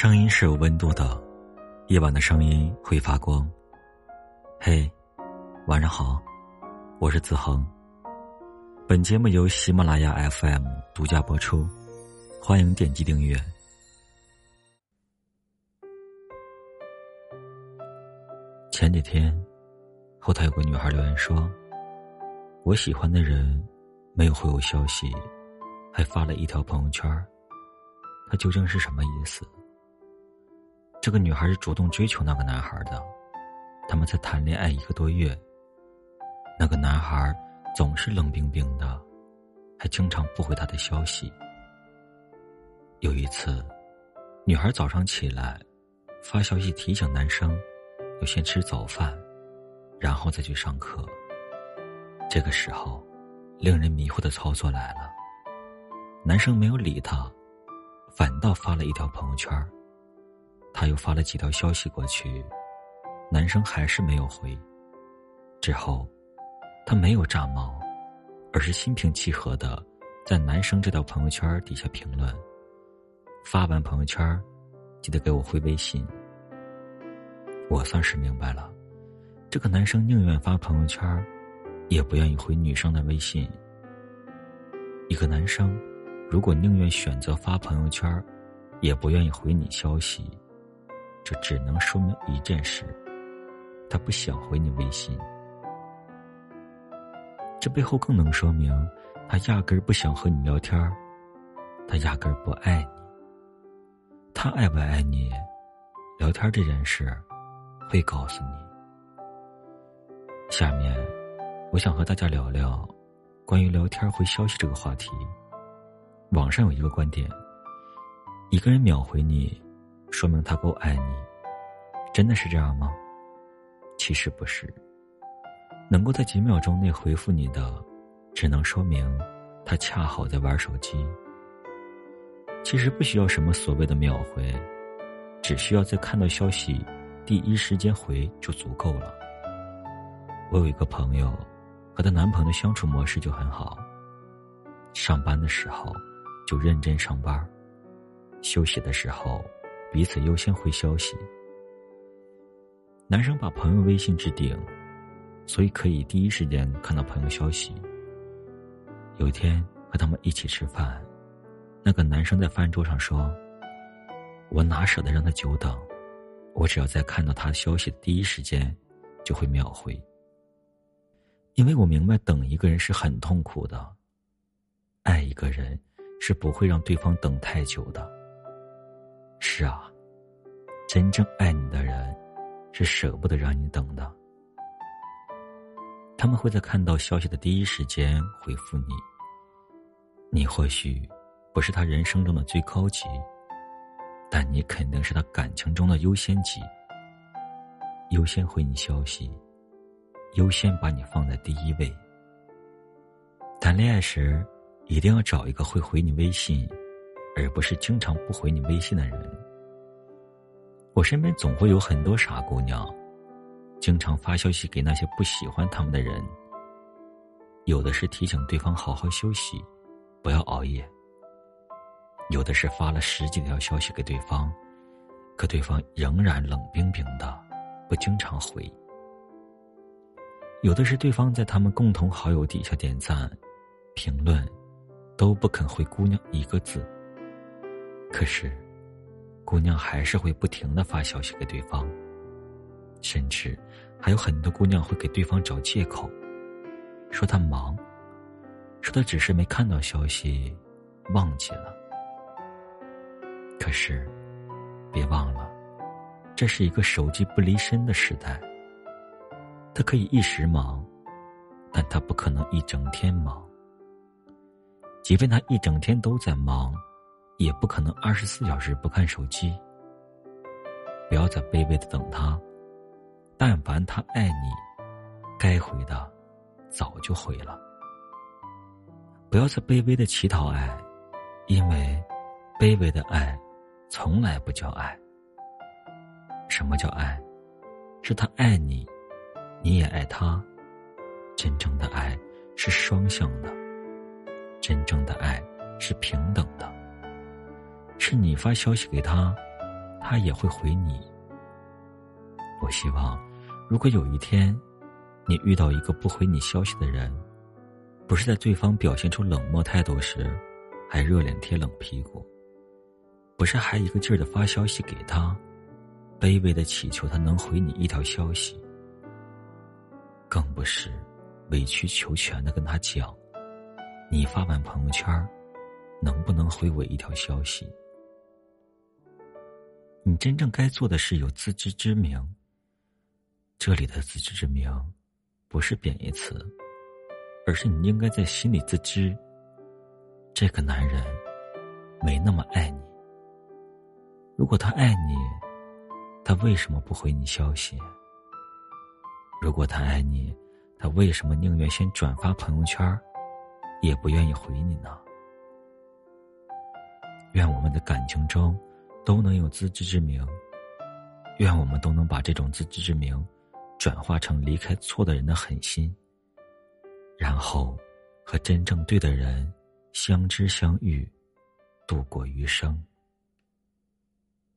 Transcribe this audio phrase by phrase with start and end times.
[0.00, 1.20] 声音是有温度的，
[1.88, 3.44] 夜晚的声音会发光。
[4.60, 4.88] 嘿，
[5.66, 6.22] 晚上好，
[7.00, 7.66] 我是子恒。
[8.86, 10.64] 本节目由喜马拉雅 FM
[10.94, 11.68] 独家播出，
[12.40, 13.36] 欢迎点击订阅。
[18.70, 19.36] 前几天，
[20.20, 21.50] 后台有个女孩留言说
[22.62, 23.60] ：“我喜欢的人
[24.14, 25.12] 没有回我消息，
[25.92, 27.10] 还发了一条朋友圈，
[28.30, 29.44] 他究竟是什么意思？”
[31.08, 33.02] 这个女孩是主动追求那个男孩的，
[33.88, 35.34] 他们才谈恋爱一个多月。
[36.60, 37.34] 那个男孩
[37.74, 39.00] 总是冷冰冰的，
[39.78, 41.32] 还经常不回她的消息。
[43.00, 43.64] 有一次，
[44.44, 45.58] 女孩早上起来，
[46.22, 47.58] 发消息提醒男生。
[48.20, 49.18] 要先吃早饭，
[49.98, 51.02] 然后再去上课。
[52.28, 53.02] 这个时候，
[53.58, 55.10] 令人迷惑的操作来了。
[56.22, 57.32] 男生没有理他，
[58.14, 59.50] 反倒发了一条朋友圈。
[60.72, 62.44] 他又发了几条消息过去，
[63.30, 64.56] 男生还是没有回。
[65.60, 66.08] 之后，
[66.86, 67.78] 他没有炸毛，
[68.52, 69.84] 而是心平气和的
[70.24, 72.32] 在男生这条朋友圈底下评论
[73.44, 74.40] ：“发完朋友圈，
[75.02, 76.06] 记得给我回微信。”
[77.68, 78.72] 我算是明白了，
[79.50, 81.26] 这个男生宁愿发朋友圈，
[81.88, 83.50] 也不愿意回女生的微信。
[85.08, 85.78] 一个男生，
[86.30, 88.24] 如果宁愿选择发朋友圈，
[88.80, 90.30] 也不愿意回你消息，
[91.24, 92.84] 这只能说明一件事：
[93.88, 95.18] 他不想回你微信。
[97.60, 98.72] 这背后更能说明，
[99.28, 100.92] 他压根儿不想和你聊天儿
[101.86, 102.98] 他压根儿不爱你。
[104.34, 105.30] 他爱不爱你，
[106.18, 107.16] 聊天这件事。
[107.90, 108.50] 会告诉你。
[110.50, 110.94] 下面，
[111.72, 112.86] 我想和大家聊聊
[113.46, 115.10] 关于聊天回消息这个话题。
[116.32, 117.26] 网上有一个观点：
[118.50, 119.58] 一个人秒回你，
[120.18, 121.14] 说明他够爱你。
[122.12, 122.90] 真的是这样吗？
[123.96, 124.66] 其实不是。
[125.88, 127.72] 能够在几秒钟内回复你的，
[128.34, 129.06] 只能说明
[129.64, 131.06] 他恰好在玩手机。
[132.64, 134.52] 其实不需要什么所谓的秒回，
[135.40, 136.84] 只需要在看到消息。
[137.24, 139.14] 第一时间回就足够了。
[140.50, 141.30] 我有一个朋友，
[141.94, 143.78] 和她男朋友的相处模式就很好。
[144.94, 145.94] 上班的时候
[146.44, 147.48] 就认真上班，
[148.42, 149.44] 休息的时候
[149.92, 151.16] 彼此优先回消息。
[153.06, 154.58] 男生把朋友微信置顶，
[155.46, 157.74] 所以可以第一时间看到朋友消息。
[159.16, 161.02] 有一天和他们一起吃饭，
[161.82, 163.34] 那个男生在饭桌上说
[164.52, 165.76] ：“我哪舍得让他久等。”
[166.54, 168.76] 我只要在看到他消息的第一时间，
[169.24, 170.00] 就会秒回。
[171.54, 173.88] 因为我明白等一个人是很痛苦的，
[175.04, 175.78] 爱一个人
[176.20, 178.17] 是不会让对方等太久的。
[179.58, 179.90] 是啊，
[180.86, 182.16] 真正爱你的人，
[182.70, 184.08] 是舍不得让你等的。
[186.16, 188.94] 他们会在看到消息的第一时间回复你。
[190.30, 191.02] 你或许
[191.52, 193.06] 不是他人生中的最高级。
[194.30, 196.60] 但你肯定是他感情中的优先级，
[198.10, 199.28] 优先回你消息，
[200.34, 201.92] 优先把你放在第一位。
[203.60, 204.46] 谈恋爱时，
[204.86, 206.64] 一定要找一个会回你微信，
[207.36, 209.47] 而不是经常不回你微信的人。
[210.98, 212.84] 我身边总会有很多傻姑娘，
[213.78, 216.20] 经常发消息给那些不喜欢他们的人，
[217.66, 219.64] 有的是提醒对方好好休息，
[220.24, 220.84] 不要熬夜。
[222.30, 224.52] 有的是发了十几条消息给对方，
[225.36, 227.32] 可对方仍然冷冰冰的，
[227.88, 228.68] 不经常回。
[230.62, 233.30] 有的是对方在他们共同好友底下点赞、
[233.94, 234.44] 评论，
[235.16, 236.84] 都不肯回姑娘一个字。
[238.12, 238.50] 可是，
[239.48, 241.88] 姑娘还是会不停的发消息给对方，
[243.00, 243.58] 甚至
[243.98, 246.06] 还有很多姑娘会给对方找借口，
[247.10, 247.74] 说她忙，
[248.82, 250.54] 说她只是没看到消息，
[251.14, 251.74] 忘记了。
[253.58, 254.06] 可是，
[254.92, 255.50] 别忘了，
[256.36, 258.38] 这是一个手机不离身的时代。
[259.74, 260.84] 他可以一时忙，
[261.72, 263.42] 但他不可能一整天忙。
[265.02, 266.74] 即便他一整天都在忙，
[267.38, 269.58] 也不可能二十四小时不看手机。
[271.08, 272.38] 不要再卑微的等他，
[273.36, 274.52] 但凡他爱你，
[275.38, 276.08] 该回的
[276.68, 277.58] 早就回了。
[279.30, 280.76] 不要再卑微的乞讨爱，
[281.46, 282.04] 因为
[282.60, 283.38] 卑微的爱。
[283.90, 284.94] 从来不叫爱。
[286.46, 287.18] 什么叫爱？
[288.02, 288.86] 是他爱你，
[289.62, 290.42] 你也爱他。
[291.34, 292.18] 真正的爱
[292.54, 293.48] 是双向的，
[294.60, 295.42] 真正的爱
[295.78, 296.70] 是平等的。
[297.98, 299.34] 是你发消息给他，
[300.00, 301.00] 他也会回你。
[302.62, 303.20] 我希望，
[303.68, 304.58] 如果有一天，
[305.26, 307.12] 你遇到一个不回你消息的人，
[308.06, 310.26] 不是在对方表现出冷漠态度时，
[310.88, 312.24] 还热脸贴冷屁股，
[313.36, 315.36] 不是还一个劲儿的发消息给他，
[316.18, 318.58] 卑微的祈求他能回你一条消息，
[320.28, 320.90] 更不是
[321.50, 323.14] 委曲求全的跟他讲，
[324.10, 325.06] 你发完朋友圈，
[326.00, 327.70] 能不能回我一条消息？
[330.08, 332.18] 你真正该做的是有自知之明。
[333.58, 334.72] 这里的自知之明，
[335.48, 336.34] 不是贬义词，
[337.46, 339.14] 而是你应该在心里自知，
[340.32, 341.04] 这个男人
[342.00, 342.80] 没那么爱你。
[344.34, 345.14] 如果他爱你，
[346.24, 347.78] 他为什么不回你消息？
[349.42, 350.34] 如果他爱你，
[350.78, 352.98] 他为什么宁愿先转发朋友圈，
[353.82, 354.98] 也不愿意回你呢？
[357.34, 358.58] 愿我们的感情中
[359.04, 360.26] 都能有自知之明，
[361.38, 363.26] 愿我们都能把这种自知之明。
[363.78, 365.94] 转化成离开错的人的狠心，
[367.16, 367.78] 然后
[368.24, 369.48] 和真正对的人
[369.92, 371.08] 相知相遇，
[371.86, 372.76] 度过余生。